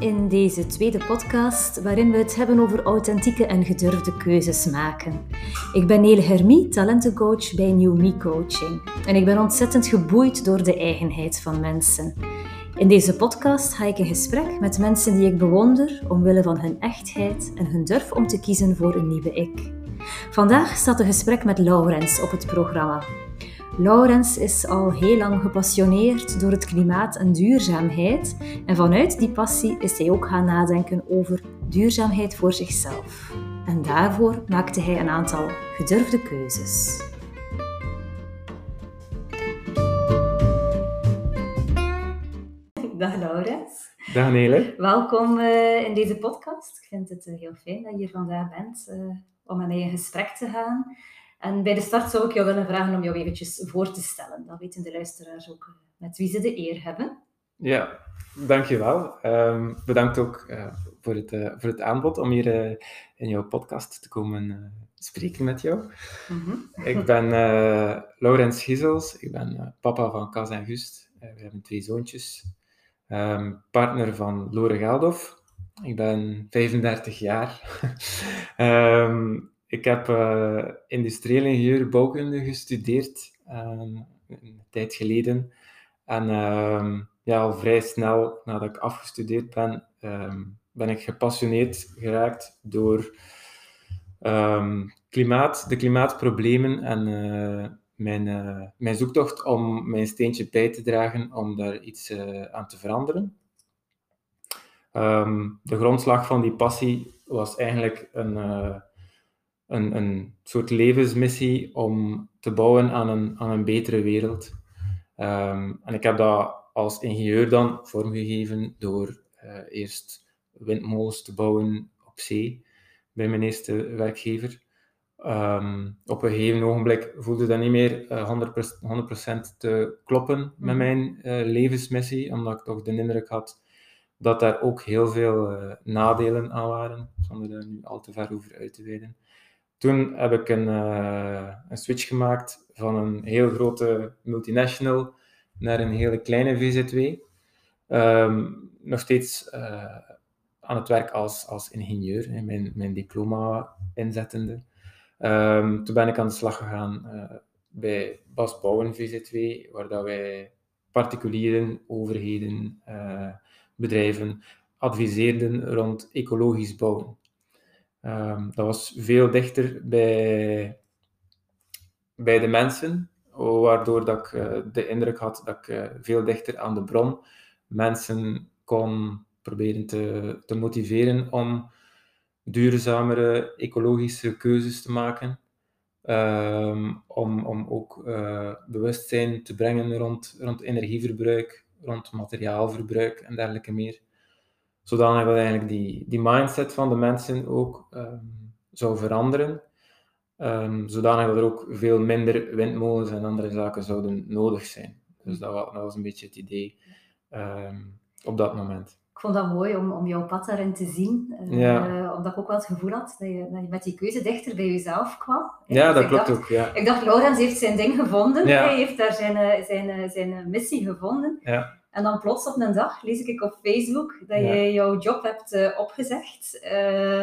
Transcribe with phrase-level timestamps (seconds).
[0.00, 5.20] in deze tweede podcast, waarin we het hebben over authentieke en gedurfde keuzes maken.
[5.72, 8.82] Ik ben Nele Hermie, talentencoach bij New Me Coaching.
[9.06, 12.14] En ik ben ontzettend geboeid door de eigenheid van mensen.
[12.76, 16.80] In deze podcast ga ik in gesprek met mensen die ik bewonder omwille van hun
[16.80, 19.72] echtheid en hun durf om te kiezen voor een nieuwe ik.
[20.30, 23.02] Vandaag staat een gesprek met Laurens op het programma.
[23.80, 28.36] Laurens is al heel lang gepassioneerd door het klimaat en duurzaamheid.
[28.66, 33.32] En vanuit die passie is hij ook gaan nadenken over duurzaamheid voor zichzelf.
[33.66, 37.02] En daarvoor maakte hij een aantal gedurfde keuzes.
[42.98, 43.94] Dag Laurens.
[44.12, 44.74] Dag Nele.
[44.76, 46.78] Welkom uh, in deze podcast.
[46.78, 49.80] Ik vind het uh, heel fijn dat je hier vandaag bent uh, om met mij
[49.80, 50.96] in gesprek te gaan.
[51.40, 54.46] En bij de start zou ik jou willen vragen om jou eventjes voor te stellen.
[54.46, 57.18] Dan weten de luisteraars ook met wie ze de eer hebben.
[57.56, 57.98] Ja,
[58.34, 59.26] dankjewel.
[59.26, 62.76] Um, bedankt ook uh, voor, het, uh, voor het aanbod om hier uh,
[63.16, 65.90] in jouw podcast te komen spreken met jou.
[66.28, 66.70] Mm -hmm.
[66.92, 67.28] Ik ben
[68.18, 71.10] Laurens Giesels, ik ben papa van Cas en Gust.
[71.18, 72.44] we hebben twee zoontjes.
[73.08, 75.42] Um, partner van Lore Geldof.
[75.82, 77.80] Ik ben 35 jaar.
[78.56, 85.52] um, ik heb uh, industrieel ingenieur bouwkunde gestudeerd, um, een tijd geleden.
[86.04, 92.58] En um, ja, al vrij snel nadat ik afgestudeerd ben, um, ben ik gepassioneerd geraakt
[92.62, 93.16] door
[95.08, 101.32] klimaat, de klimaatproblemen en uh, mijn, uh, mijn zoektocht om mijn steentje bij te dragen
[101.32, 102.12] om daar iets
[102.50, 103.36] aan te veranderen.
[105.62, 108.36] de grondslag van die passie was eigenlijk een
[109.70, 114.52] een, een soort levensmissie om te bouwen aan een, aan een betere wereld.
[115.16, 121.90] Um, en ik heb dat als ingenieur dan vormgegeven door uh, eerst windmolens te bouwen
[122.04, 122.64] op zee
[123.12, 124.62] bij mijn eerste werkgever.
[125.26, 130.76] Um, op een gegeven ogenblik voelde dat niet meer uh, 100%, 100% te kloppen met
[130.76, 130.76] mhm.
[130.76, 133.62] mijn uh, levensmissie, omdat ik toch de indruk had
[134.16, 138.56] dat daar ook heel veel nadelen aan waren, zonder er nu al te ver over
[138.58, 139.16] uit te wijden.
[139.80, 145.14] Toen heb ik een, uh, een switch gemaakt van een heel grote multinational
[145.58, 146.96] naar een hele kleine VZW.
[146.96, 147.18] Um,
[147.86, 149.96] ehm, nog steeds uh,
[150.60, 154.62] aan het werk als, als ingenieur, hè, mijn, mijn diploma inzettende.
[155.18, 157.36] Um, toen ben ik aan de slag gegaan uh,
[157.68, 159.36] bij Bas Bouwen VZW,
[159.72, 160.52] waar dat wij
[160.92, 162.82] particulieren, overheden,
[163.74, 164.42] bedrijven
[164.78, 167.18] adviseerden rond ecologisch bouwen.
[168.02, 170.78] Um, dat was veel dichter bij,
[172.14, 176.58] bij de mensen, waardoor dat ik uh, de indruk had dat ik uh, veel dichter
[176.58, 177.18] aan de bron
[177.66, 181.70] mensen kon proberen te, te motiveren om
[182.42, 185.38] duurzamere ecologische keuzes te maken.
[186.02, 193.72] Um, om, om ook uh, bewustzijn te brengen rond, rond energieverbruik, rond materiaalverbruik en dergelijke
[193.72, 194.00] meer
[194.90, 199.62] zodanig dat eigenlijk die, die mindset van de mensen ook um, zou veranderen.
[200.38, 205.00] Um, zodanig dat er ook veel minder windmolens en andere zaken zouden nodig zijn.
[205.24, 206.78] Dus dat was, dat was een beetje het idee
[207.30, 208.98] um, op dat moment.
[209.12, 211.34] Ik vond dat mooi om, om jouw pad daarin te zien.
[211.40, 212.14] Uh, ja.
[212.16, 214.56] Omdat ik ook wel het gevoel had dat je, dat je met die keuze dichter
[214.56, 215.50] bij jezelf kwam.
[215.66, 216.46] Ja, dat klopt ook.
[216.46, 216.74] Ja.
[216.74, 218.46] Ik dacht, Laurens heeft zijn ding gevonden.
[218.46, 218.64] Ja.
[218.64, 221.38] Hij heeft daar zijn, eh, zijn, zijn, zijn missie gevonden.
[221.40, 221.78] Ja.
[221.90, 225.52] En dan plots op een dag lees ik op Facebook dat je jouw job hebt
[225.52, 226.60] uh, opgezegd.
[226.64, 227.20] Uh,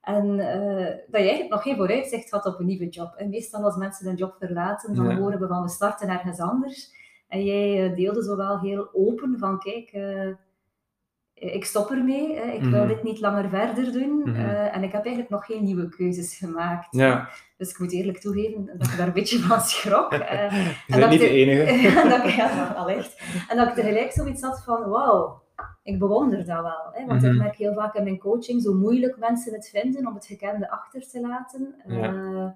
[0.00, 3.14] en uh, dat je eigenlijk nog geen vooruitzicht had op een nieuwe job.
[3.14, 6.96] En meestal als mensen een job verlaten, dan horen we van we starten ergens anders.
[7.28, 9.90] En jij deelde zo wel heel open van kijk,
[11.40, 12.50] ik stop ermee, hè.
[12.50, 12.88] ik wil mhm.
[12.88, 14.18] dit niet langer verder doen.
[14.18, 14.36] Mhm.
[14.46, 16.86] en ik heb eigenlijk nog geen nieuwe keuzes gemaakt.
[16.90, 17.28] Ja.
[17.56, 20.12] Dus ik moet eerlijk toegeven dat ik daar een beetje van schrok.
[20.12, 20.20] Uh,
[20.86, 21.88] Je bent niet de enige.
[22.00, 23.20] en dat, ja, allicht.
[23.48, 25.42] En dat ik tegelijk zoiets had van, wauw,
[25.82, 26.90] ik bewonder dat wel.
[26.92, 27.06] Hè?
[27.06, 27.42] Want ik mhm.
[27.42, 31.08] merk heel vaak in mijn coaching zo moeilijk mensen het vinden om het gekende achter
[31.08, 31.74] te laten.
[31.86, 32.46] Uh,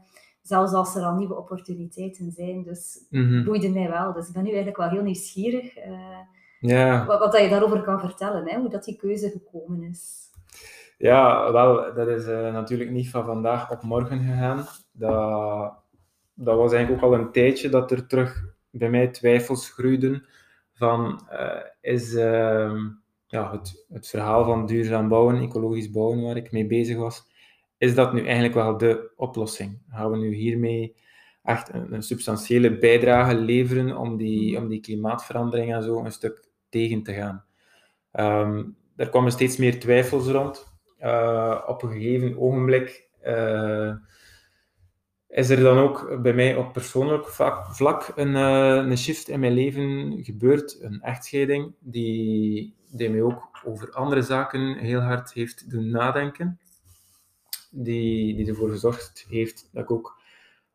[0.42, 2.62] zelfs als er al nieuwe opportuniteiten zijn.
[2.62, 3.06] Dus
[3.44, 4.12] boeide mij wel.
[4.12, 6.18] Dus ik ben nu eigenlijk wel heel nieuwsgierig uh,
[6.62, 7.06] ja.
[7.06, 8.48] wat, wat dat je daarover kan vertellen.
[8.48, 8.58] Hè?
[8.58, 10.20] Hoe dat die keuze gekomen is.
[10.98, 14.66] Ja, wel, dat is uh, natuurlijk niet van vandaag op morgen gegaan.
[14.92, 15.74] Dat,
[16.34, 20.26] dat was eigenlijk ook al een tijdje dat er terug bij mij twijfels groeiden
[20.72, 22.74] van uh, is uh,
[23.26, 27.26] ja, het, het verhaal van duurzaam bouwen, ecologisch bouwen waar ik mee bezig was,
[27.78, 29.78] is dat nu eigenlijk wel de oplossing?
[29.88, 30.96] Gaan we nu hiermee
[31.42, 36.50] echt een, een substantiële bijdrage leveren om die, om die klimaatverandering en zo een stuk
[36.72, 37.44] tegen te gaan?
[38.12, 40.74] Um, daar kwamen steeds meer twijfels rond.
[41.66, 43.08] op een gegeven ogenblik
[45.28, 47.28] is er dan ook bij mij op persoonlijk
[47.72, 53.90] vlak een, een shift in mijn leven gebeurd, een echtscheiding, die, die mij ook over
[53.92, 56.60] andere zaken heel hard heeft doen nadenken.
[57.70, 60.20] Die, die ervoor gezorgd heeft dat ik ook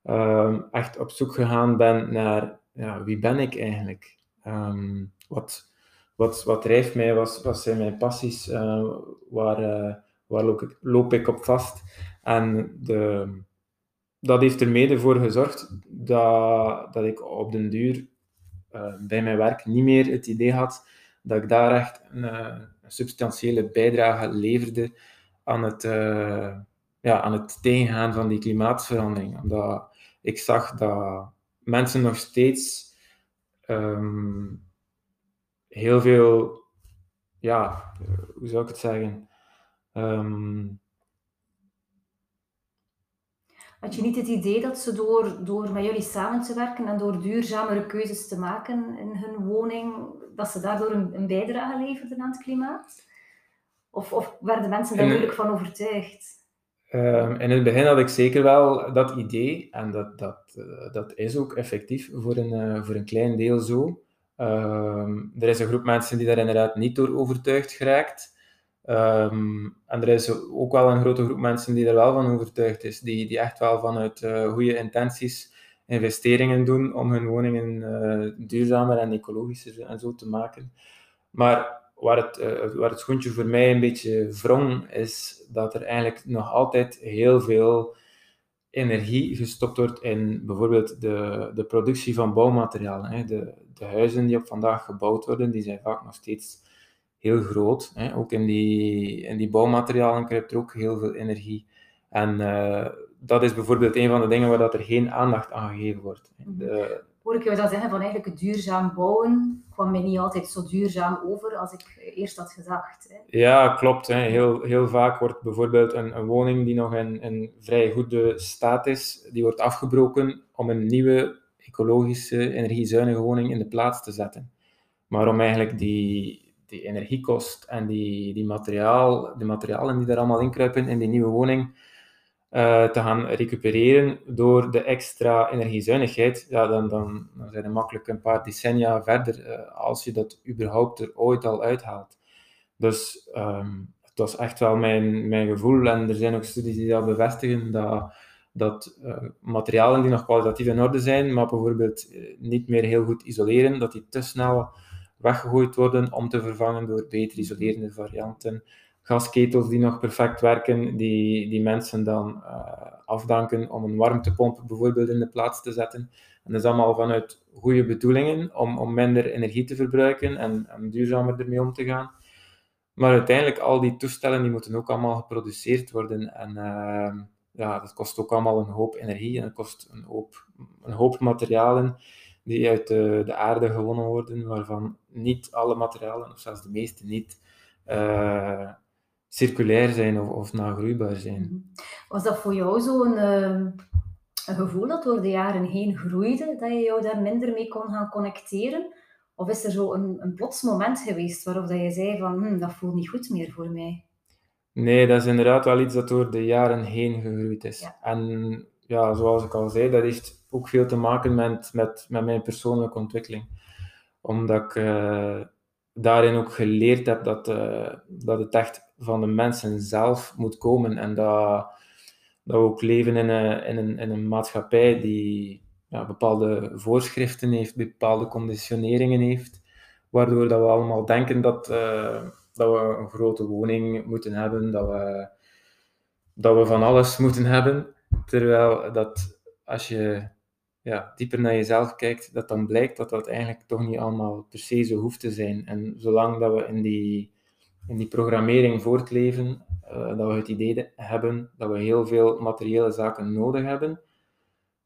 [0.04, 4.18] ehm, echt op zoek gegaan ben naar ja, wie ben ik eigenlijk?
[4.48, 5.72] Um, wat,
[6.18, 7.14] wat, wat drijft mij?
[7.14, 8.48] Wat, wat zijn mijn passies?
[8.48, 8.90] Uh,
[9.30, 11.84] waar, uh, waar loop, ik, loop ik op vast?
[12.22, 13.28] En de,
[14.20, 18.08] dat heeft er mede voor gezorgd dat, dat ik op den duur
[18.76, 20.88] uh, bij mijn werk niet meer het idee had
[21.22, 24.98] dat ik daar echt een, een substantiële bijdrage leverde
[25.44, 25.84] aan het,
[27.02, 29.42] ja, aan het tegengaan van die klimaatverandering.
[29.42, 31.30] Omdat ik zag dat
[31.60, 32.96] mensen nog steeds
[33.68, 34.67] um,
[35.68, 36.64] heel veel,
[37.40, 37.92] ja,
[38.36, 39.30] hoe zou ik het zeggen?
[39.94, 40.82] Um,
[43.80, 46.98] had je niet het idee dat ze door, door met jullie samen te werken en
[46.98, 49.96] door duurzamere keuzes te maken in hun woning,
[50.36, 53.06] dat ze daardoor een, een bijdrage leverden aan het klimaat?
[53.90, 56.36] Of, of werden mensen daar moeilijk van overtuigd?
[56.92, 61.14] Um, in het begin had ik zeker wel dat idee, en dat, dat, uh, dat
[61.14, 64.02] is ook effectief voor een, uh, voor een klein deel zo.
[64.38, 68.38] Um, er is een groep mensen die daar inderdaad niet door overtuigd geraakt.
[68.86, 72.84] Um, en er is ook wel een grote groep mensen die er wel van overtuigd
[72.84, 75.54] is, die, die echt wel vanuit uh, goede intenties
[75.86, 80.74] investeringen doen om hun woningen duurzamer en ecologischer en zo te maken.
[81.30, 85.84] Maar waar het, uh, waar het schoentje voor mij een beetje wrong, is dat er
[85.84, 87.96] eigenlijk nog altijd heel veel
[88.70, 93.12] energie gestopt wordt in bijvoorbeeld de, de productie van bouwmaterialen.
[93.12, 93.24] Hè.
[93.24, 96.62] De, de huizen die op vandaag gebouwd worden, die zijn vaak nog steeds
[97.18, 97.92] heel groot.
[97.94, 98.16] Hè.
[98.16, 101.66] Ook in die, in die bouwmaterialen kruipt er ook heel veel energie.
[102.10, 102.88] En uh,
[103.20, 106.32] dat is bijvoorbeeld een van de dingen waar dat er geen aandacht aan gegeven wordt.
[106.38, 110.48] De, hoor ik jou dat zeggen van eigenlijk het duurzaam bouwen kwam mij niet altijd
[110.48, 113.08] zo duurzaam over als ik eerst had gedacht.
[113.10, 113.40] Hè.
[113.40, 114.08] Ja, klopt.
[114.08, 114.20] Hè.
[114.20, 118.88] Heel, heel vaak wordt bijvoorbeeld een, een woning die nog in, in vrij goede staat
[118.88, 124.52] is, die wordt afgebroken om een nieuwe ecologische, energiezuinige woning in de plaats te zetten.
[125.08, 130.42] Maar om eigenlijk die, die energiekost en die, die materiaal, de materialen die daar allemaal
[130.42, 131.86] inkruipen in die nieuwe woning,
[132.52, 138.08] uh, te gaan recupereren door de extra energiezuinigheid, ja, dan, dan, dan zijn we makkelijk
[138.08, 142.18] een paar decennia verder uh, als je dat überhaupt er ooit al uithaalt.
[142.76, 146.90] Dus um, het was echt wel mijn, mijn gevoel, en er zijn ook studies die
[146.90, 148.14] dat bevestigen, dat,
[148.58, 153.22] dat uh, materialen die nog kwalitatief in orde zijn, maar bijvoorbeeld niet meer heel goed
[153.22, 154.70] isoleren, dat die te snel
[155.18, 158.64] weggegooid worden om te vervangen door beter isolerende varianten
[159.08, 162.62] gasketels die nog perfect werken, die, die mensen dan uh,
[163.06, 166.10] afdanken om een warmtepomp bijvoorbeeld in de plaats te zetten.
[166.44, 170.90] En dat is allemaal vanuit goede bedoelingen om, om minder energie te verbruiken en, en
[170.90, 172.12] duurzamer ermee om te gaan.
[172.94, 176.34] Maar uiteindelijk, al die toestellen die moeten ook allemaal geproduceerd worden.
[176.34, 176.58] En
[177.58, 180.48] ja, dat kost ook allemaal een hoop energie en het kost een hoop,
[180.82, 181.96] een hoop materialen
[182.44, 187.06] die uit de, de aarde gewonnen worden, waarvan niet alle materialen, of zelfs de meeste
[187.06, 187.42] niet,
[187.88, 188.72] uh,
[189.28, 191.42] circulair zijn of, of nagroeibaar zijn.
[191.42, 191.84] Mhm.
[192.08, 193.66] Was dat voor jou zo'n uh,
[194.56, 198.10] gevoel dat door de jaren heen groeide, dat je jou daar minder mee kon gaan
[198.10, 198.94] connecteren?
[199.36, 202.58] Of is er zo een, een plots moment geweest waarop dat je zei van, hm,
[202.58, 204.07] dat voelt niet goed meer voor mij?
[204.78, 207.92] Nee, dat is inderdaad wel iets dat door de jaren heen gegroeid is.
[208.02, 212.26] En ja, zoals ik al zei, dat heeft ook veel te maken met, met, met
[212.26, 213.46] mijn persoonlijke ontwikkeling.
[214.22, 215.40] Omdat ik uh,
[215.94, 220.98] daarin ook geleerd heb dat, uh, dat het echt van de mensen zelf moet komen.
[220.98, 221.68] En dat,
[222.44, 227.52] dat we ook leven in een, in een, in een maatschappij die ja, bepaalde voorschriften
[227.52, 229.62] heeft, bepaalde conditioneringen heeft,
[230.10, 232.22] waardoor dat we allemaal denken dat, uh,
[232.58, 235.30] dat we een grote woning moeten hebben, dat we,
[236.34, 237.88] dat we van alles moeten hebben.
[238.26, 240.28] Terwijl dat als je
[240.82, 244.60] ja, dieper naar jezelf kijkt, dat dan blijkt dat dat eigenlijk toch niet allemaal per
[244.60, 245.66] se zo hoeft te zijn.
[245.66, 247.36] En zolang dat we in die
[247.88, 252.92] in die programmering voortleven, uh, dat we het idee hebben dat we heel veel materiële
[252.92, 254.02] zaken nodig hebben,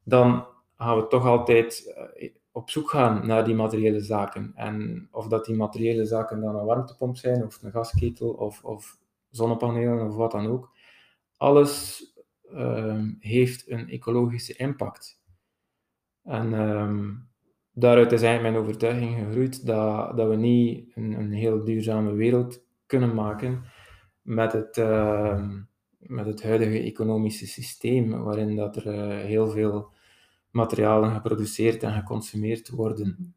[0.02, 4.52] dan gaan we toch altijd uh, op zoek gaan naar die materiële zaken.
[4.54, 8.98] En of dat die materiële zaken dan een warmtepomp zijn, of een gasketel, of, of
[9.30, 10.70] zonnepanelen, of wat dan ook.
[11.36, 12.04] Alles
[12.50, 15.20] uh, heeft een ecologische impact.
[16.22, 17.28] En um,
[17.72, 22.64] daaruit is eigenlijk mijn overtuiging gegroeid dat, dat we niet een, een heel duurzame wereld
[22.86, 23.62] kunnen maken
[24.22, 25.60] met het, ehm,
[25.98, 29.92] met het huidige economische systeem, waarin dat er eh, heel veel
[30.52, 33.34] materialen geproduceerd en geconsumeerd worden.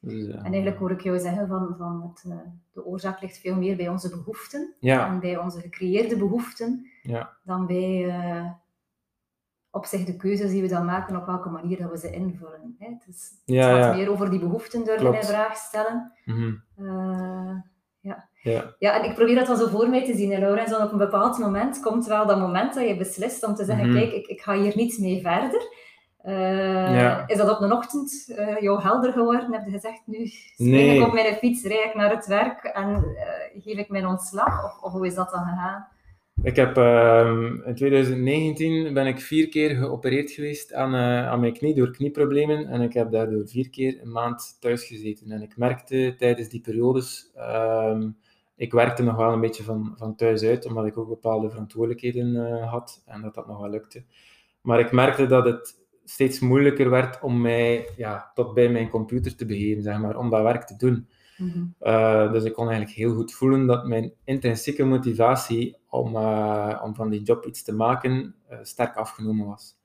[0.00, 2.38] Dus, en eigenlijk hoor ik jou zeggen van, van het, uh,
[2.72, 5.06] de oorzaak ligt veel meer bij onze behoeften ja.
[5.06, 7.36] en bij onze gecreëerde behoeften ja.
[7.44, 8.50] dan bij uh,
[9.70, 12.76] op zich de keuzes die we dan maken op welke manier dat we ze invullen.
[12.78, 12.86] Hè.
[12.86, 16.12] Het, is, ja, gaat meer over die behoeften durven in vraag stellen.
[16.24, 16.54] Mhm.
[18.00, 18.28] Ja.
[18.42, 18.74] Ja.
[18.78, 20.70] ja, en ik probeer dat dan zo voor mij te zien, Laurens.
[20.70, 23.88] Dan op een bepaald moment komt wel dat moment dat je beslist om te zeggen,
[23.88, 23.98] Mhm.
[23.98, 25.62] kijk, ik, ik ga hier niet mee verder.
[26.26, 26.32] Uh,
[26.94, 27.24] Ja.
[27.26, 29.52] Is dat op een ochtend uh, jou helder geworden?
[29.52, 30.98] Heb je gezegd, nu spring Nee.
[30.98, 34.64] ik op mijn fiets, rijd ik naar het werk en uh, geef ik mijn ontslag?
[34.64, 35.86] Of, of hoe is dat dan gegaan?
[36.42, 41.52] Ik heb ehm, in 2019 ben ik vier keer geopereerd geweest aan, eh, aan mijn
[41.52, 45.30] knie door knieproblemen en ik heb daardoor vier keer een maand thuis gezeten.
[45.30, 48.10] En ik merkte tijdens die periodes, ehm,
[48.56, 52.46] ik werkte nog wel een beetje van, van thuis uit, omdat ik ook bepaalde verantwoordelijkheden
[52.46, 54.02] eh, had en dat dat nog wel lukte.
[54.60, 55.77] Maar ik merkte dat het
[56.08, 60.30] steeds moeilijker werd om mij ja, tot bij mijn computer te begeven, zeg maar, om
[60.30, 61.08] dat werk te doen.
[61.36, 61.74] Mm-hmm.
[61.80, 66.94] Uh, dus ik kon eigenlijk heel goed voelen dat mijn intrinsieke motivatie om, uh, om
[66.94, 69.76] van die job iets te maken uh, sterk afgenomen was.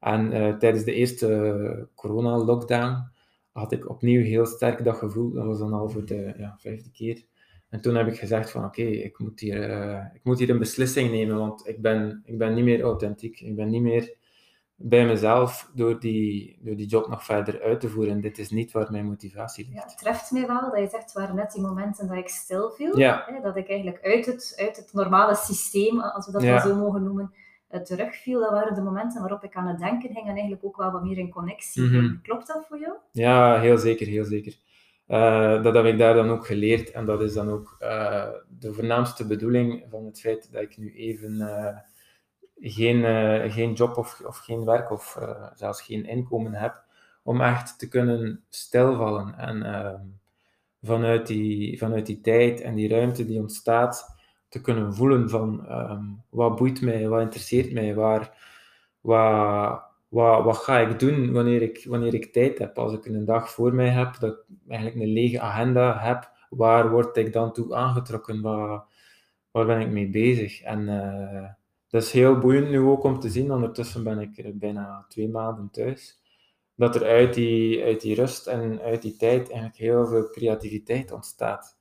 [0.00, 3.10] En tijdens de eerste corona-lockdown
[3.52, 5.32] had ik opnieuw heel sterk dat gevoel.
[5.32, 7.22] Dat was dan al voor de ja, vijfde keer.
[7.68, 9.62] En toen heb ik gezegd van oké, okay, ik, moet hier,
[10.14, 13.40] ik moet hier een beslissing nemen, want ik ben, ik ben niet meer authentiek.
[13.40, 14.16] Ik ben niet meer
[14.80, 18.20] bij mezelf door die, door die job nog verder uit te voeren.
[18.20, 19.76] Dit is niet waar mijn motivatie ligt.
[19.76, 22.28] Ja, het treft mij wel dat je zegt, het waren net die momenten dat ik
[22.28, 22.98] stil viel.
[22.98, 23.24] Ja.
[23.26, 26.60] Hè, dat ik eigenlijk uit het, uit het normale systeem, als we dat Ja.
[26.60, 27.32] zo mogen noemen,
[27.70, 28.40] uh, terugviel.
[28.40, 31.02] Dat waren de momenten waarop ik aan het denken ging en eigenlijk ook wel wat
[31.02, 32.16] meer in connectie Mhm.
[32.22, 32.92] Klopt dat voor jou?
[33.12, 34.56] Ja, heel zeker, heel zeker.
[35.08, 38.24] Uh, dat heb ik daar dan ook geleerd en dat is dan ook uh,
[38.58, 41.76] de voornaamste bedoeling van het feit dat ik nu even uh,
[42.60, 46.82] geen, uh, geen job of, of geen werk of uh, zelfs geen inkomen heb,
[47.22, 49.94] om echt te kunnen stilvallen en uh,
[50.82, 54.16] vanuit, die, vanuit die tijd en die ruimte die ontstaat,
[54.48, 58.36] te kunnen voelen van um, wat boeit mij, wat interesseert mij, waar,
[59.00, 62.78] wat, wat, wat ga ik doen wanneer ik, wanneer ik tijd heb.
[62.78, 66.90] Als ik een dag voor mij heb, dat ik eigenlijk een lege agenda heb, waar
[66.90, 68.82] word ik dan toe aangetrokken, waar,
[69.50, 70.62] waar ben ik mee bezig?
[70.62, 71.48] En uh,
[71.88, 73.52] dat is heel boeiend nu ook om te zien.
[73.52, 76.20] Ondertussen ben ik bijna twee maanden thuis.
[76.74, 81.12] Dat er uit die, uit die rust en uit die tijd eigenlijk heel veel creativiteit
[81.12, 81.78] ontstaat.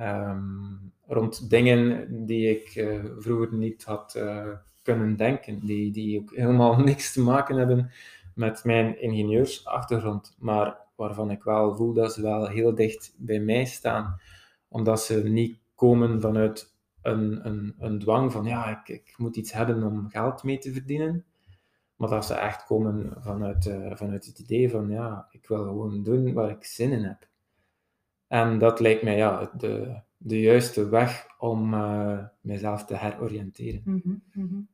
[0.00, 4.48] Um, rond dingen die ik uh, vroeger niet had uh,
[4.82, 5.60] kunnen denken.
[5.66, 7.90] Die, die ook helemaal niks te maken hebben
[8.34, 10.36] met mijn ingenieursachtergrond.
[10.38, 14.20] Maar waarvan ik wel voel dat ze wel heel dicht bij mij staan.
[14.68, 16.73] Omdat ze niet komen vanuit
[17.04, 20.72] een, een, een dwang van ja, ik, ik moet iets hebben om geld mee te
[20.72, 21.24] verdienen.
[21.96, 26.02] Maar dat ze echt komen vanuit, uh, vanuit het idee van ja, ik wil gewoon
[26.02, 27.28] doen waar ik zin in heb.
[28.26, 33.82] En dat lijkt mij ja, de, de juiste weg om uh, mezelf te heroriënteren.
[33.84, 34.68] Mm -hmm, mm -hmm.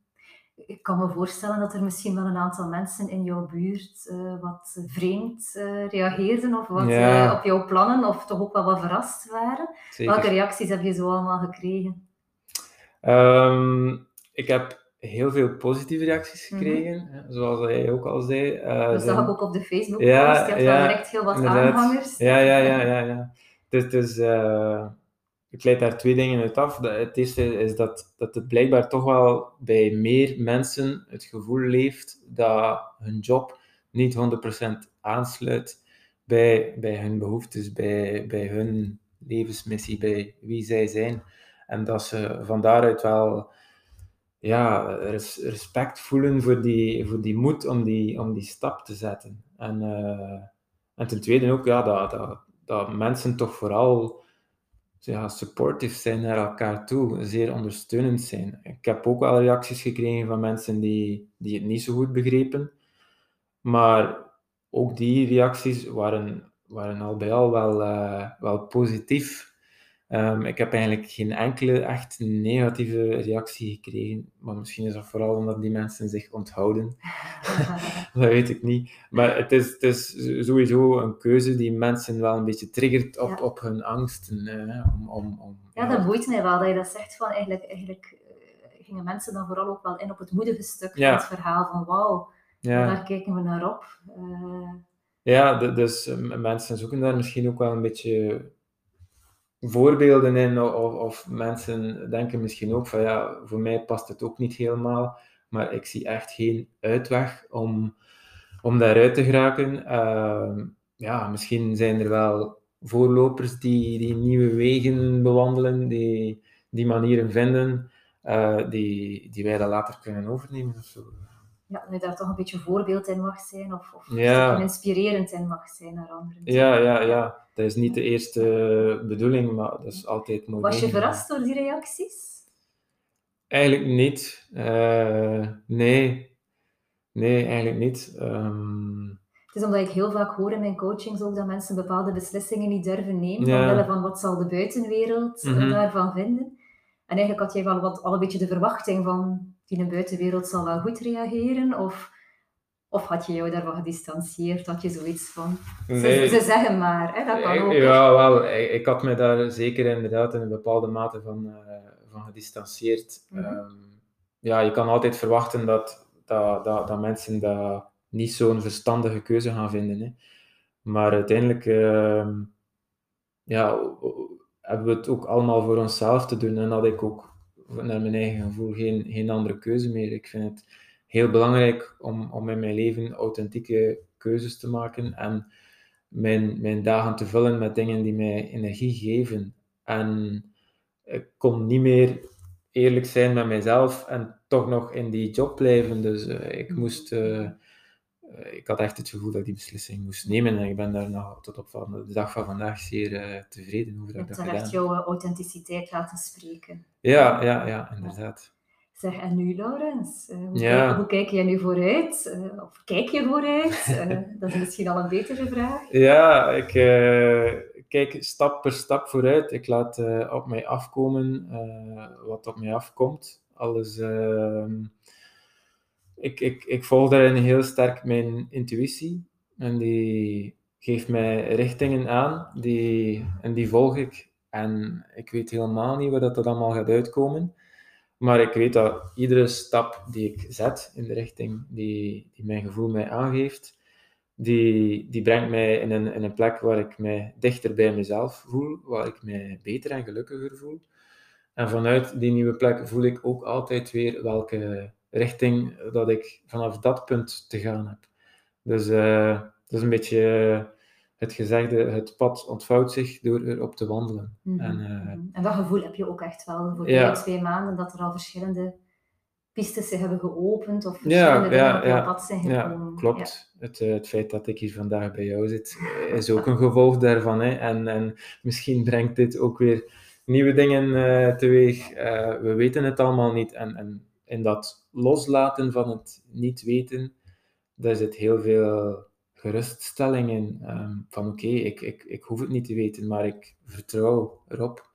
[0.66, 4.40] Ik kan me voorstellen dat er misschien wel een aantal mensen in jouw buurt uh,
[4.40, 7.34] wat vreemd uh, reageerden of wat Ja.
[7.34, 9.68] op jouw plannen of toch ook wel wat verrast waren.
[9.90, 10.14] Zeker.
[10.14, 12.08] Welke reacties heb je zo allemaal gekregen?
[13.02, 16.62] Um, ik heb heel veel positieve reacties Mhm.
[16.62, 17.32] gekregen, mm -hmm.
[17.32, 18.52] zoals jij ook al zei.
[18.56, 20.48] Uh, dat zag ik ook op de Facebook Ja.
[20.56, 21.74] Je ja, wel direct heel wat inderdaad.
[21.74, 22.16] aanhangers.
[22.18, 22.98] Ja, ja, ja, ja.
[23.00, 23.32] ja.
[23.68, 24.86] Dus, dus uh,
[25.50, 26.78] ik leid daar twee dingen uit af.
[26.78, 32.20] Het eerste is dat, dat het blijkbaar toch wel bij meer mensen het gevoel leeft
[32.26, 33.58] dat hun job
[33.90, 34.18] niet 100%
[35.00, 35.82] aansluit
[36.24, 41.22] bij, bij hun behoeftes, bij, bij hun levensmissie, bij wie zij zijn.
[41.70, 43.50] En dat ze van daaruit wel
[44.38, 48.94] ja, res- respect voelen voor die, voor die moed om die, om die stap te
[48.94, 49.44] zetten.
[49.56, 50.42] En, eh,
[50.94, 54.24] en ten tweede ook ja, dat, dat, dat mensen toch vooral
[54.98, 58.60] ja, supportive zijn naar elkaar toe, zeer ondersteunend zijn.
[58.62, 62.70] Ik heb ook wel reacties gekregen van mensen die, die het niet zo goed begrepen,
[63.60, 64.16] maar
[64.70, 69.49] ook die reacties waren, waren al bij al wel, eh, wel positief.
[70.10, 75.34] Ehm, ik heb eigenlijk geen enkele echt negatieve reactie gekregen, maar misschien is dat vooral
[75.34, 76.96] omdat die mensen zich onthouden.
[78.14, 78.90] dat weet ik niet.
[79.10, 80.08] Maar het is, het is
[80.46, 83.36] sowieso een keuze die mensen wel een beetje triggert op, Ja.
[83.44, 84.46] op hun angsten.
[84.46, 87.16] eh, om, om, om, Ja, dat boeit mij wel dat je dat zegt.
[87.16, 90.96] Van eigenlijk, eigenlijk eh, gingen mensen dan vooral ook wel in op het moedige stuk
[90.96, 91.08] Ja.
[91.10, 91.68] van het verhaal.
[91.72, 92.28] Van wauw,
[92.60, 92.86] ja.
[92.86, 93.84] daar kijken we naar op.
[94.16, 94.72] Eh,
[95.22, 98.44] Ja, dus mensen zoeken daar misschien ook wel een beetje
[99.60, 104.38] voorbeelden in, of, of mensen denken misschien ook van ja, voor mij past het ook
[104.38, 107.96] niet helemaal, maar ik zie echt geen uitweg om,
[108.62, 109.86] om daaruit te geraken.
[109.86, 117.30] Ehm, ja, misschien zijn er wel voorlopers die, die nieuwe wegen bewandelen, die die manieren
[117.30, 117.90] vinden,
[118.24, 121.00] uh, die, die wij dan later kunnen overnemen of zo.
[121.70, 124.58] Ja, dat je daar toch een beetje voorbeeld in mag zijn, of, of ja.
[124.58, 126.42] inspirerend in mag zijn naar anderen.
[126.44, 127.48] Ja, ja, ja.
[127.54, 130.62] Dat is niet de eerste bedoeling, maar dat is altijd mooi.
[130.62, 132.38] Was je verrast door die reacties?
[133.46, 134.48] Eigenlijk niet.
[134.52, 136.38] Uh, nee.
[137.12, 138.16] Nee, eigenlijk niet.
[138.20, 139.20] Um...
[139.46, 142.68] Het is omdat ik heel vaak hoor in mijn coachings ook dat mensen bepaalde beslissingen
[142.68, 143.60] niet durven nemen, ja.
[143.60, 146.58] omwille van wat zal de buitenwereld mm daarvan vinden.
[147.06, 150.46] En eigenlijk had jij wel wat, al een beetje de verwachting van die de buitenwereld
[150.46, 152.12] zal wel goed reageren, of,
[152.88, 154.66] of had je jou daarvan gedistanceerd?
[154.66, 155.58] Had je zoiets van,
[155.88, 156.28] nee.
[156.28, 157.72] ze, zeggen maar, hè, dat kan ook.
[157.72, 161.54] Ja, wel, ik, ik, had me daar zeker inderdaad in een bepaalde mate van, uh,
[162.08, 163.26] van gedistanceerd.
[163.28, 164.00] Mm -hmm.
[164.40, 169.50] ja, je kan altijd verwachten dat, dat, dat, dat mensen dat niet zo'n verstandige keuze
[169.50, 170.00] gaan vinden.
[170.00, 170.12] Hè.
[170.82, 172.28] Maar uiteindelijk uh,
[173.42, 173.78] ja,
[174.60, 176.58] hebben we het ook allemaal voor onszelf te doen.
[176.58, 177.29] En had ik ook
[177.70, 180.12] naar mijn eigen gevoel geen, geen andere keuze meer.
[180.12, 180.64] Ik vind het
[181.06, 185.46] heel belangrijk om, om in mijn leven authentieke keuzes te maken en
[186.08, 189.54] mijn, mijn dagen te vullen met dingen die mij energie geven.
[189.84, 190.42] En
[191.04, 192.20] ik kon niet meer
[192.70, 196.02] eerlijk zijn met mezelf en toch nog in die job blijven.
[196.02, 200.04] Dus uh, ik moest uh, eh, ik had echt het gevoel dat ik die beslissing
[200.04, 200.58] moest nemen.
[200.58, 201.70] En ik ben daar nog tot op
[202.06, 204.14] de dag van vandaag zeer uh, tevreden over.
[204.14, 206.84] Dat je hebt echt jouw authenticiteit laten spreken.
[207.00, 208.52] Ja, ja, ja, inderdaad.
[208.92, 210.28] Zeg, en nu, Laurens?
[210.28, 210.86] Uh, hoe, ja.
[210.86, 212.32] kijk, hoe, kijk jij nu vooruit?
[212.36, 214.00] Uh, of kijk je vooruit?
[214.40, 215.92] dat is misschien al een betere vraag.
[215.92, 216.66] Ja, ik
[217.88, 219.52] kijk stap per stap vooruit.
[219.52, 219.98] Ik laat
[220.30, 221.48] op mij afkomen
[222.26, 223.42] wat op mij afkomt.
[223.54, 224.82] Alles ehm,
[226.20, 229.24] ik, ik, ik volg daarin heel sterk mijn intuïtie.
[229.58, 234.29] En die geeft mij richtingen aan, die, en die volg ik.
[234.50, 237.54] En ik weet helemaal niet waar dat, allemaal gaat uitkomen.
[238.16, 242.62] Maar ik weet dat iedere stap die ik zet in de richting die, die mijn
[242.62, 243.78] gevoel mij aangeeft,
[244.34, 248.44] die, die brengt mij in een, in een plek waar ik mij dichter bij mezelf
[248.48, 250.80] voel, waar ik mij beter en gelukkiger voel.
[251.54, 256.78] En vanuit die nieuwe plek voel ik ook altijd weer welke richting dat ik vanaf
[256.78, 257.98] dat punt te gaan heb.
[258.62, 260.78] Dus uh, dat is een beetje
[261.20, 264.38] het gezegde, het pad ontvouwt zich door erop te wandelen.
[264.42, 264.88] Mhm, en, uh,
[265.32, 267.12] en, dat gevoel heb je ook echt wel voor ja.
[267.12, 268.74] twee maanden, dat er al verschillende
[269.52, 272.90] pistes zich hebben geopend of verschillende ja, dingen ja, op pad zijn gekomen.
[272.90, 273.54] Ja, klopt.
[273.58, 275.78] Het, uh, het feit dat ik hier vandaag bij jou zit,
[276.14, 277.40] is ook een gevolg daarvan.
[277.40, 277.50] Hè.
[277.50, 279.92] En, en misschien brengt dit ook weer
[280.24, 281.88] nieuwe dingen uh, teweeg.
[282.40, 283.52] we weten het allemaal niet.
[283.52, 287.14] En, en in dat loslaten van het niet weten,
[287.74, 289.08] daar zit heel veel
[289.40, 290.58] geruststelling in.
[290.62, 294.88] Ehm, van oké, ik, ik, ik hoef het niet te weten, maar ik vertrouw erop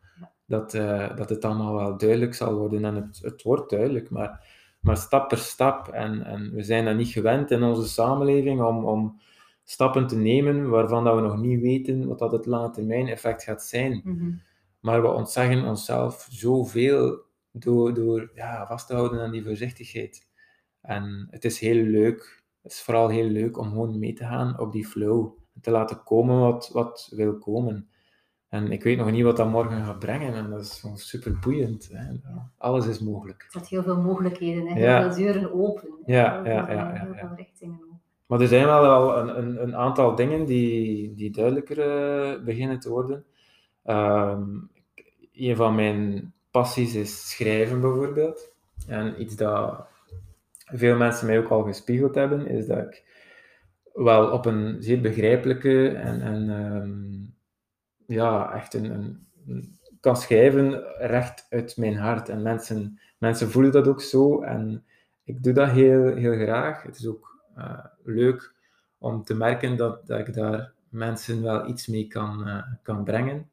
[0.45, 2.86] dat, uh, dat het allemaal wel duidelijk zal worden.
[2.86, 4.47] En het, het wordt duidelijk, maar,
[4.79, 5.88] maar stap per stap.
[5.88, 9.19] En, en we zijn dat niet gewend in onze samenleving om, om
[9.63, 13.43] stappen te nemen waarvan dat we nog niet weten wat dat het lange termijn effect
[13.43, 14.01] gaat zijn.
[14.03, 14.31] Mhm.
[14.79, 20.27] Maar we ontzeggen onszelf zoveel door, door ja, vast te houden aan die voorzichtigheid.
[20.81, 24.60] En het is heel leuk, het is vooral heel leuk om gewoon mee te gaan
[24.60, 25.28] op die flow.
[25.62, 27.89] Te laten komen wat, wat wil komen.
[28.49, 30.34] En ik weet nog niet wat dat morgen gaat brengen.
[30.34, 31.89] En dat is gewoon super boeiend.
[31.91, 32.04] Hè.
[32.58, 33.41] Alles is mogelijk.
[33.43, 34.67] Er zijn heel veel mogelijkheden.
[34.67, 34.73] Hè.
[34.73, 35.89] Heel veel deuren open.
[36.06, 38.01] Ja, ja, ja, ja, Heel veel richtingen open.
[38.25, 42.89] Maar er zijn wel een, een, een aantal dingen die, die duidelijker uh, beginnen te
[42.89, 43.25] worden.
[43.84, 44.69] Um,
[45.34, 48.54] een van mijn passies is schrijven bijvoorbeeld.
[48.88, 49.88] En iets dat
[50.65, 53.04] veel mensen mij ook al gespiegeld hebben, is dat ik
[53.93, 58.91] wel op een zeer begrijpelijke en, en ehm, ja, echt een,
[59.47, 62.30] een, kan schrijven recht uit mijn hart.
[62.30, 64.41] En mensen, mensen voelen dat ook zo.
[64.41, 64.84] En
[65.23, 66.84] ik doe dat heel, heel graag.
[66.84, 68.54] Het is ook uh, leuk
[68.97, 73.49] om te merken dat, dat ik daar mensen wel iets mee kan, uh, kan brengen.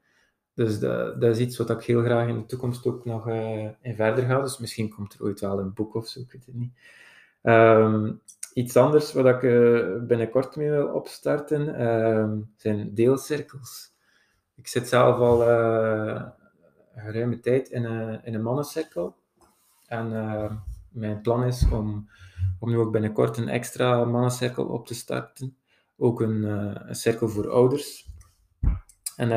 [0.55, 3.68] Dus dat, dat, is iets wat ik heel graag in de toekomst ook nog uh,
[3.81, 4.40] in verder ga.
[4.40, 6.72] Dus misschien komt er ooit wel een boek of zo, ik weet het niet.
[7.42, 8.20] Um,
[8.55, 13.94] iets anders wat ik uh, binnenkort mee wil opstarten um, zijn deelcirkels.
[14.55, 16.28] Ik zit zelf al uh,
[16.94, 19.16] geruime tijd in een, in een mannencirkel.
[19.87, 22.11] En mijn plan is om,
[22.59, 25.57] om nu ook binnenkort een extra mannencirkel op te starten.
[25.96, 26.42] Ook een,
[26.88, 28.11] een cirkel voor ouders
[29.16, 29.31] En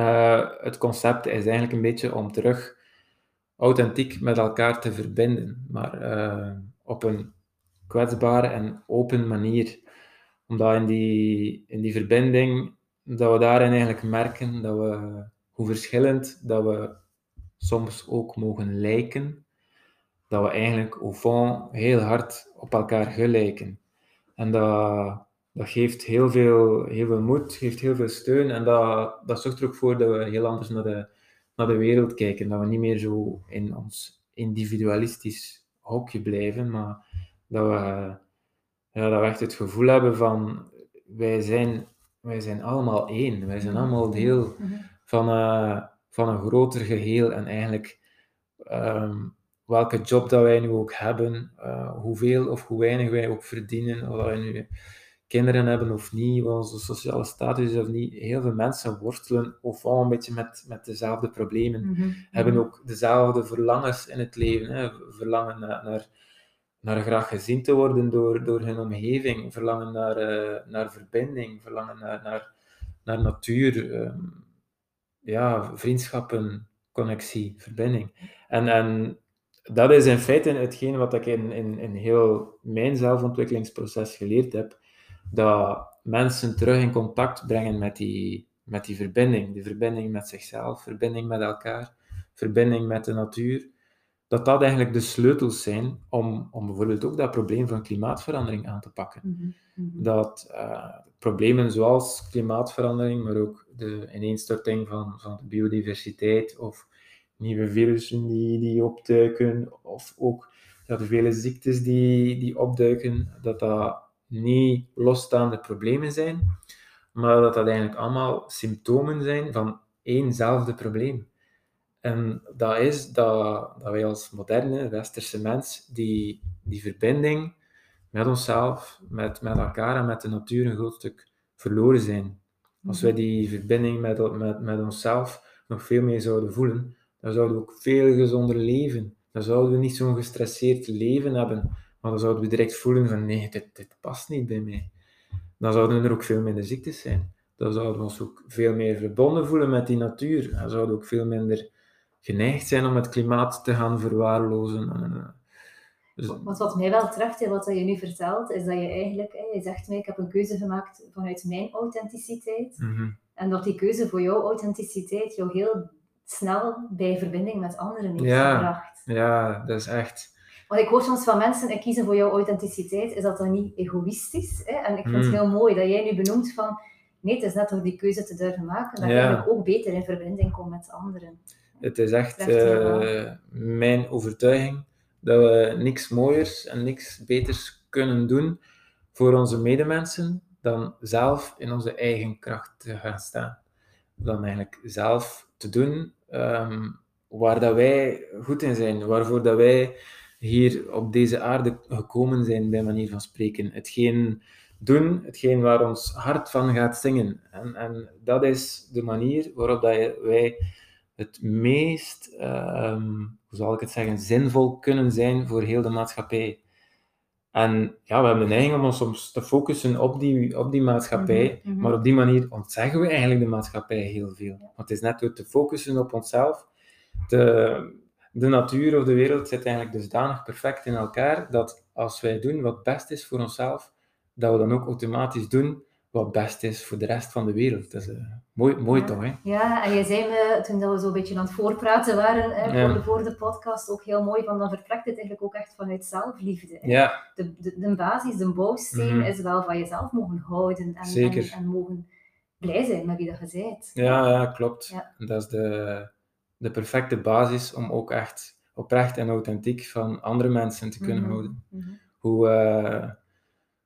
[0.64, 2.78] het concept is eigenlijk een beetje om terug
[3.58, 6.00] authentiek met elkaar te verbinden, maar
[6.84, 7.35] op een
[7.96, 9.80] kwetsbare en open manier.
[10.48, 16.48] Omdat in die, in die verbinding, dat we daarin eigenlijk merken dat we, hoe verschillend
[16.48, 16.96] dat we
[17.58, 19.46] soms ook mogen lijken,
[20.28, 23.80] dat we eigenlijk au fond heel hard op elkaar gelijken.
[24.36, 29.20] En dat, dat geeft heel veel, heel veel moed, geeft heel veel steun en dat,
[29.26, 31.08] dat zorgt er ook voor dat we heel anders naar de,
[31.56, 32.50] naar de wereld kijken.
[32.50, 37.06] Dat we niet meer zo in ons individualistisch hokje blijven, maar
[37.48, 38.16] dat we,
[38.92, 40.70] ja, dat we echt het gevoel hebben van
[41.06, 41.88] wij zijn,
[42.20, 43.48] wij zijn allemaal één.
[43.48, 44.74] Wij zijn allemaal deel mhm.
[45.06, 48.00] van, uh, van een groter geheel en eigenlijk
[48.72, 53.44] um, welke job dat wij nu ook hebben, uh, hoeveel of hoe weinig wij ook
[53.44, 54.68] verdienen, of wij nu
[55.28, 58.14] kinderen hebben of niet, wat onze sociale status is of niet.
[58.14, 61.86] Heel veel mensen worstelen of al een beetje met, met dezelfde problemen.
[61.86, 62.62] Mhm, hebben mhm.
[62.62, 64.76] ook dezelfde verlangens in het leven.
[64.76, 64.90] Hè.
[65.10, 66.08] Verlangen naar, naar,
[66.86, 69.54] naar, graag gezien te worden door, door hun omgeving.
[69.54, 71.62] Verlangen naar, uh, naar verbinding.
[71.62, 72.52] Verlangen naar, naar,
[73.04, 73.94] naar natuur.
[74.02, 74.44] Um,
[75.20, 78.34] ja, vriendschappen, connectie, verbinding.
[78.48, 79.18] En, en
[79.64, 84.80] dat is in feite hetgeen wat ik in, in, in heel mijn zelfontwikkelingsproces geleerd heb
[85.32, 89.54] dat mensen terug in contact brengen met die, met die verbinding.
[89.54, 91.96] Die verbinding met zichzelf, verbinding met elkaar,
[92.34, 93.70] verbinding met de natuur.
[94.28, 98.82] Dat dat eigenlijk de sleutels zijn om, om bijvoorbeeld ook dat probleem van klimaatverandering aan
[98.82, 99.22] te pakken.
[99.24, 100.04] Mhm, mhm.
[100.04, 106.88] Dat uh, problemen zoals klimaatverandering, maar ook de ineenstorting van, van de biodiversiteit of
[107.38, 110.50] nieuwe virussen die, die opduiken, of ook
[110.88, 116.58] ja, de vele ziektes die, die opduiken, dat dat niet losstaande problemen zijn,
[117.12, 121.28] maar dat dat eigenlijk allemaal symptomen zijn van éénzelfde probleem.
[122.06, 127.54] En dat is dat, dat wij als moderne westerse mens die, die verbinding
[128.10, 132.40] met onszelf, met, met elkaar en met de natuur een groot stuk verloren zijn.
[132.86, 137.56] Als wij die verbinding met, met, met onszelf nog veel meer zouden voelen, dan zouden
[137.56, 139.16] we ook veel gezonder leven.
[139.32, 141.70] Dan zouden we niet zo'n gestresseerd leven hebben.
[142.02, 144.92] Maar dan zouden we direct voelen van nee, dit, dit past niet bij mij.
[145.58, 147.34] Dan zouden er ook veel minder ziektes zijn.
[147.56, 150.52] Dan zouden we ons ook veel meer verbonden voelen met die natuur.
[150.52, 151.74] Dan zouden we ook veel minder
[152.26, 154.90] geneigd zijn om het klimaat te gaan verwaarlozen.
[154.92, 155.28] Eh,
[156.16, 156.28] dus...
[156.44, 159.88] Want wat mij wel treft, wat je nu vertelt, is dat je eigenlijk, je zegt
[159.88, 162.78] mij, ik heb een keuze gemaakt vanuit mijn authenticiteit.
[162.78, 163.10] Mhm.
[163.34, 165.90] En dat die keuze voor jouw authenticiteit jou heel
[166.26, 169.02] snel bij verbinding met anderen heeft ja, gebracht.
[169.06, 170.34] Ja, dat is echt
[170.68, 173.78] want ik hoor soms van mensen, ik kiezen voor jouw authenticiteit, is dat dan niet
[173.78, 174.62] egoïstisch?
[174.66, 174.76] Hè?
[174.76, 175.34] En ik vind het hmm.
[175.34, 176.80] heel mooi dat jij nu benoemt van,
[177.20, 179.40] nee, het is net door die keuze te durven maken, dat ja.
[179.40, 181.40] ik ook beter in verbinding kom met anderen.
[181.80, 184.84] Het is echt uh, mijn overtuiging
[185.20, 188.60] dat we niks mooiers en niks beters kunnen doen
[189.12, 193.58] voor onze medemensen dan zelf in onze eigen kracht te gaan staan.
[194.16, 199.96] Dan eigenlijk zelf te doen um, waar dat wij goed in zijn, waarvoor dat wij
[200.40, 203.72] hier op deze aarde gekomen zijn, bij manier van spreken.
[203.72, 204.42] Hetgeen
[204.78, 207.42] doen, hetgeen waar ons hart van gaat zingen.
[207.52, 210.58] En, en dat is de manier waarop dat wij
[211.16, 213.12] het meest, ehm,
[213.48, 216.60] hoe zal ik het zeggen, zinvol kunnen zijn voor heel de maatschappij.
[217.52, 220.82] En ja, we hebben de neiging om ons soms te focussen op die, op die
[220.82, 221.82] maatschappij, mhm, mhm.
[221.82, 224.58] maar op die manier ontzeggen we eigenlijk de maatschappij heel veel.
[224.60, 226.68] Want het is net door te focussen op onszelf,
[227.28, 227.94] te,
[228.32, 232.62] de natuur of de wereld zit eigenlijk dusdanig perfect in elkaar dat als wij doen
[232.62, 233.94] wat best is voor onszelf,
[234.34, 235.84] dat we dan ook automatisch doen
[236.16, 237.92] wat best is voor de rest van de wereld.
[237.92, 238.18] Dat is uh,
[238.54, 239.08] mooi, mooi ja.
[239.08, 239.36] toch, hè?
[239.44, 242.86] Ja, en jij zei me, toen we zo een beetje aan het voorpraten waren hè,
[242.86, 245.74] voor, de, voor de podcast, ook heel mooi, van dan vertrekt het eigenlijk ook echt
[245.76, 246.78] vanuit zelfliefde.
[246.82, 246.88] Hè?
[246.88, 247.32] Ja.
[247.36, 249.26] De, de, de basis, de bouwsteen mhm.
[249.26, 252.08] is wel van jezelf mogen houden en, en, en, mogen
[252.58, 253.92] blij zijn met wie dat je bent.
[253.94, 254.96] Ja, ja klopt.
[255.18, 256.14] Dat is de
[256.58, 261.32] de perfecte basis om ook echt oprecht en authentiek van andere mensen te kunnen mhm.
[261.32, 261.64] houden.
[261.70, 261.90] Mhm.
[262.18, 263.12] Hoe, uh,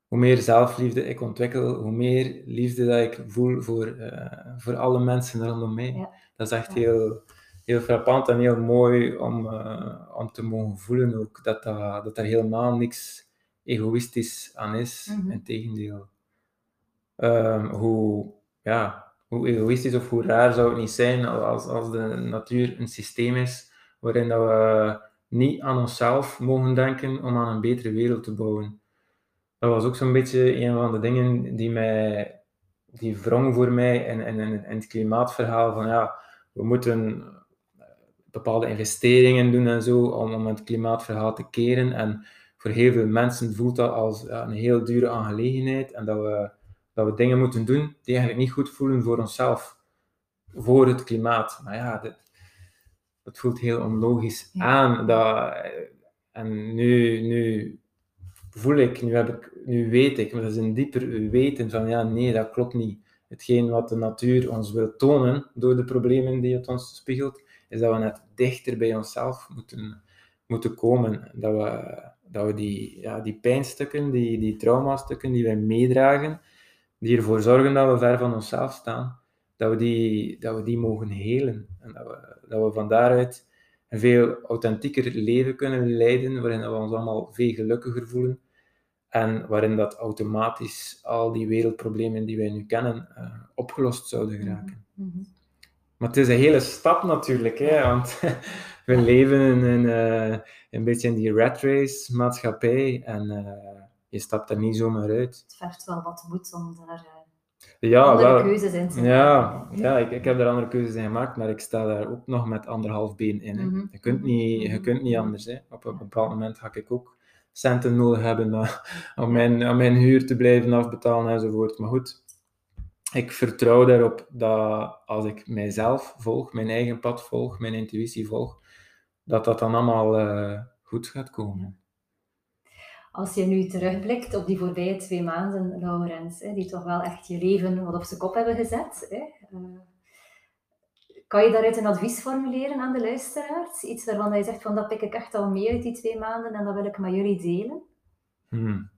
[0.10, 4.26] hoe meer zelfliefde ik ontwikkel, hoe meer liefde dat ik voel voor, uh,
[4.58, 6.10] voor alle mensen rondom mij.
[6.36, 7.22] Dat is echt heel,
[7.66, 12.18] heel frappant en heel mooi om, uh, om te mogen voelen ook dat, dat, dat
[12.18, 13.28] er helemaal niks
[13.64, 15.10] egoïstisch aan is.
[15.12, 15.32] Mm -hmm.
[15.32, 16.08] Integendeel.
[17.18, 22.00] Um, hoe, ja, hoe egoïstisch of hoe raar zou het niet zijn als, als de
[22.08, 27.62] natuur een systeem is waarin dat we niet aan onszelf mogen denken om aan een
[27.62, 28.79] betere wereld te bouwen.
[29.60, 32.34] Dat was ook zo'n beetje een van de dingen die mij
[32.86, 36.16] die wrong voor mij in, in, in, in het klimaatverhaal van ja,
[36.52, 37.24] we moeten
[38.32, 41.94] bepaalde investeringen doen en zo om, om het klimaatverhaal te keren.
[41.94, 42.26] En
[42.58, 46.52] voor heel veel mensen voelt dat als ja, een heel dure aangelegenheid en dat we,
[46.94, 49.78] dat we dingen moeten doen die eigenlijk niet goed voelen voor onszelf,
[50.54, 51.62] voor het klimaat.
[51.64, 52.18] Maar ja, dat,
[53.24, 55.08] dat voelt heel onlogisch aan.
[55.08, 55.54] Dat,
[56.32, 57.80] en nu, nu
[58.50, 61.88] voel ik, nu, heb ik, nu weet ik, maar dat is een dieper weten van
[61.88, 63.00] ja, nee, dat klopt niet.
[63.28, 67.80] Hetgeen wat de natuur ons wil tonen door de problemen die het ons spiegelt, is
[67.80, 70.02] dat we net dichter bij onszelf moeten,
[70.48, 71.32] moeten komen.
[71.34, 76.42] Dat we, dat we die, ja, die pijnstukken, die, die traumastukken die wij meedragen,
[76.98, 79.20] die ervoor zorgen dat we ver van onszelf staan,
[79.56, 81.68] dat we die, dat we die mogen helen.
[81.80, 83.48] En dat we, dat we van daaruit
[83.90, 88.40] een veel authentieker leven kunnen leiden, waarin we ons allemaal veel gelukkiger voelen.
[89.10, 94.86] En waarin dat automatisch al die wereldproblemen die wij nu kennen, uh, opgelost zouden geraken.
[94.94, 95.26] Mm -hmm.
[95.98, 98.20] Maar het is een hele stap natuurlijk, hè, want
[98.86, 100.38] we leven in, in uh,
[100.70, 105.44] een beetje in die rat race maatschappij en uh, je stapt er niet zomaar uit.
[105.48, 107.06] Het vergt wel wat moed om daar
[107.80, 109.02] ja, andere wel, keuzes in te.
[109.02, 112.28] Ja, ja ik, ik heb er andere keuzes in gemaakt, maar ik sta daar ook
[112.28, 113.56] nog met anderhalf been in.
[113.56, 113.88] Mm -hmm.
[113.92, 115.46] Je kunt niet, je kunt niet anders.
[115.46, 115.58] Hè.
[115.70, 117.18] Op een bepaald moment ga ik ook
[117.52, 118.54] centen nodig hebben
[119.16, 121.80] om mijn, om mijn huur te blijven afbetalen enzovoort.
[121.80, 122.24] Maar goed,
[123.14, 128.60] ik vertrouw daarop dat als ik mijzelf volg, mijn eigen pad volg, mijn intuïtie volg,
[129.24, 131.80] dat dat dan allemaal uh, goed gaat komen.
[133.12, 137.38] Als je nu terugblikt op die voorbije twee maanden, Laurens, die toch wel echt je
[137.38, 139.22] leven wat op zijn kop hebben gezet, hè?
[139.58, 139.80] Uh,
[141.28, 143.84] kan je daaruit een advies formuleren aan de luisteraars?
[143.84, 146.54] Iets waarvan je zegt van dat pik ik echt al mee uit die twee maanden
[146.54, 147.82] en dat wil ik met jullie delen?
[148.50, 148.90] Hmm.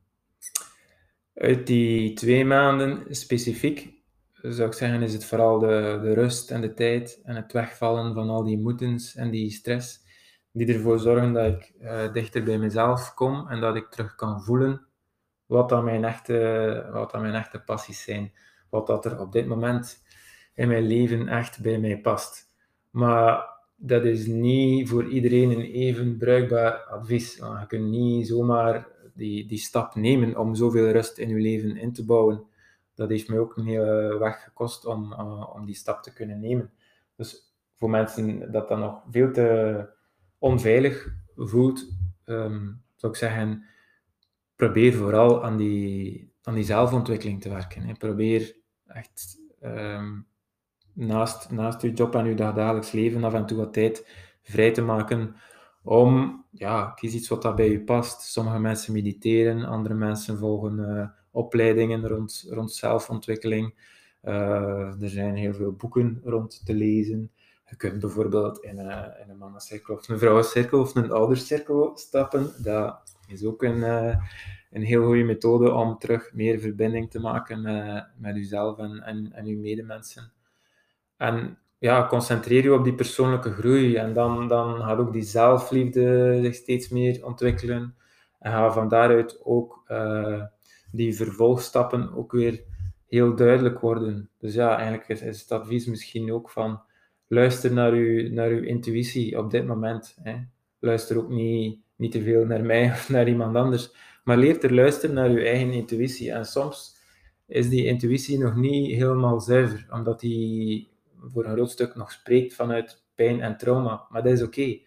[1.33, 4.01] Uit die twee maanden specifiek
[4.41, 8.13] zou ik zeggen, is het vooral de, de rust en de tijd en het wegvallen
[8.13, 10.03] van al die moetens en die stress,
[10.51, 14.41] die ervoor zorgen dat ik uh, dichter bij mezelf kom en dat ik terug kan
[14.41, 14.85] voelen
[15.45, 18.33] wat dan mijn echte, wat dan mijn echte passies zijn.
[18.69, 20.03] Wat dat er op dit moment
[20.53, 22.51] in mijn leven echt bij mij past.
[22.89, 27.35] Maar dat is niet voor iedereen een even bruikbaar advies.
[27.35, 31.93] Je kunt niet zomaar die, die stap nemen om zoveel rust in je leven in
[31.93, 32.49] te bouwen
[33.01, 36.39] dat heeft mij ook een hele weg gekost om, uh, om die stap te kunnen
[36.39, 36.71] nemen.
[37.15, 39.87] Dus voor mensen dat dan nog veel te
[40.41, 41.87] onveilig voelt,
[42.25, 43.65] um, zou ik zeggen,
[44.55, 47.83] probeer vooral aan die, aan die zelfontwikkeling te werken.
[47.83, 47.93] Hè.
[47.93, 48.55] Probeer
[48.87, 50.27] echt um,
[50.93, 54.07] naast, naast je job en je dagelijks leven af en toe wat tijd
[54.41, 55.35] vrij te maken
[55.83, 58.21] om, ja, kies iets wat dat bij je past.
[58.21, 63.89] Sommige mensen mediteren, andere mensen volgen uh, opleidingen rond, rond zelfontwikkeling.
[64.23, 67.31] Uh, er zijn heel veel boeken rond te lezen.
[67.71, 72.51] Je kunt bijvoorbeeld in een, in een mannencirkel of een vrouwencirkel of een oudercirkel stappen.
[72.63, 74.15] Dat is ook een, uh,
[74.71, 79.31] een heel goede methode om terug meer verbinding te maken met, met jezelf en, en,
[79.33, 80.31] en je medemensen.
[81.17, 86.39] En ja, concentreer je op die persoonlijke groei en dan, dan gaat ook die zelfliefde
[86.41, 87.95] zich steeds meer ontwikkelen.
[88.39, 90.43] En ga van daaruit ook uh,
[90.91, 92.63] die vervolgstappen ook weer
[93.07, 94.29] heel duidelijk worden.
[94.37, 96.81] Dus ja, eigenlijk is, is het advies misschien ook van
[97.31, 100.17] luister naar uw, naar uw intuïtie op dit moment.
[100.23, 100.35] Hè.
[100.79, 104.73] Luister ook niet, niet te veel naar mij of naar iemand anders, maar leer te
[104.73, 106.31] luisteren naar uw eigen intuïtie.
[106.31, 106.95] En soms
[107.47, 110.89] is die intuïtie nog niet helemaal zuiver, omdat die
[111.19, 114.05] voor een groot stuk nog spreekt vanuit pijn en trauma.
[114.09, 114.61] Maar dat is oké.
[114.61, 114.79] Uh,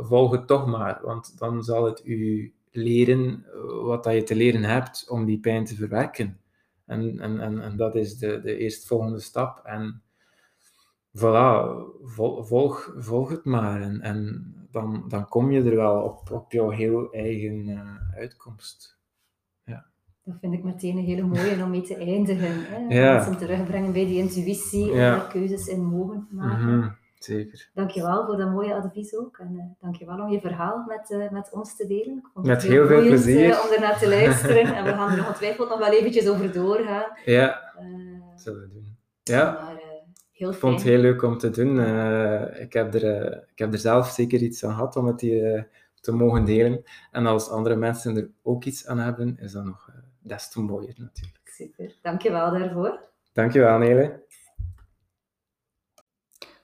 [0.00, 4.36] volg het toch maar, want dan zal het u leren eh, wat dat je te
[4.36, 6.40] leren hebt om die pijn te verwerken.
[6.86, 9.60] En, en, en, en dat is de, de eerstvolgende stap.
[9.64, 10.02] En
[11.18, 11.68] voilà,
[12.42, 13.82] volg, volg het maar.
[13.82, 17.80] En, en dan, dan kom je er wel op, op jouw heel eigen uh,
[18.16, 18.98] uitkomst.
[19.64, 19.86] Ja.
[20.24, 22.64] Dat vind ik meteen een hele mooie om mee te eindigen.
[22.64, 22.86] Hè?
[22.94, 23.12] Ja.
[23.12, 26.66] Mensen terugbrengen bij die intuïtie en daar keuzes in mogen maken.
[26.66, 26.96] Mm -hmm.
[27.18, 27.70] Zeker.
[27.74, 29.38] Dankjewel voor dat mooie advies ook.
[29.38, 32.30] En uh, dankjewel om je verhaal met, uh, met ons te delen.
[32.34, 33.48] Met heel, veel plezier.
[33.48, 34.74] Uh, om ernaar te luisteren.
[34.76, 37.10] en we gaan er ongetwijfeld nog wel eventjes over doorgaan.
[37.24, 37.72] Ja,
[38.30, 38.96] dat zullen we doen.
[39.22, 39.77] Ja, maar,
[40.38, 41.70] heel ik vond het heel leuk om te doen.
[42.60, 45.68] ik, heb er, ik heb er zelf zeker iets aan gehad om het hier
[46.00, 46.82] te mogen delen.
[47.10, 49.90] En als andere mensen er ook iets aan hebben, is dat nog
[50.22, 51.38] des te mooier natuurlijk.
[51.44, 53.00] Super, dankjewel daarvoor.
[53.32, 54.26] Dankjewel Nele.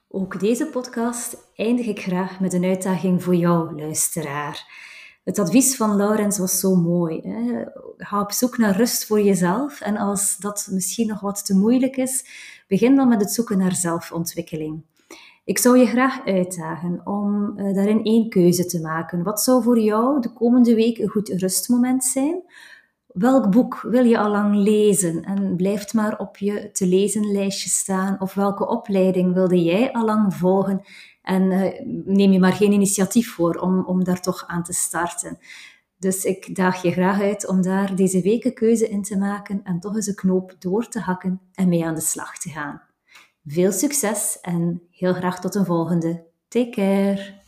[0.07, 4.83] Ook deze podcast eindig ik graag met een uitdaging voor jou, luisteraar.
[5.23, 7.21] Het advies van Laurens was zo mooi.
[7.21, 7.63] Hè?
[7.97, 9.81] Ga op zoek naar rust voor jezelf.
[9.81, 12.25] En als dat misschien nog wat te moeilijk is,
[12.67, 14.83] begin dan met het zoeken naar zelfontwikkeling.
[15.43, 19.23] Ik zou je graag uitdagen om uh, daarin één keuze te maken.
[19.23, 22.43] Wat zou voor jou de komende week een goed rustmoment zijn?
[23.07, 27.69] Welk boek wil je al lang lezen en blijft maar op je te lezen lijstje
[27.69, 28.21] staan?
[28.21, 30.81] Of welke opleiding wilde jij al lang volgen
[31.21, 31.71] en uh,
[32.05, 35.37] neem je maar geen initiatief voor om, om daar toch aan te starten?
[36.05, 39.61] Dus ik daag je graag uit om daar deze week een keuze in te maken
[39.63, 42.81] en toch eens een knoop door te hakken en mee aan de slag te gaan.
[43.45, 46.23] Veel succes en heel graag tot een volgende.
[46.47, 47.44] Take care!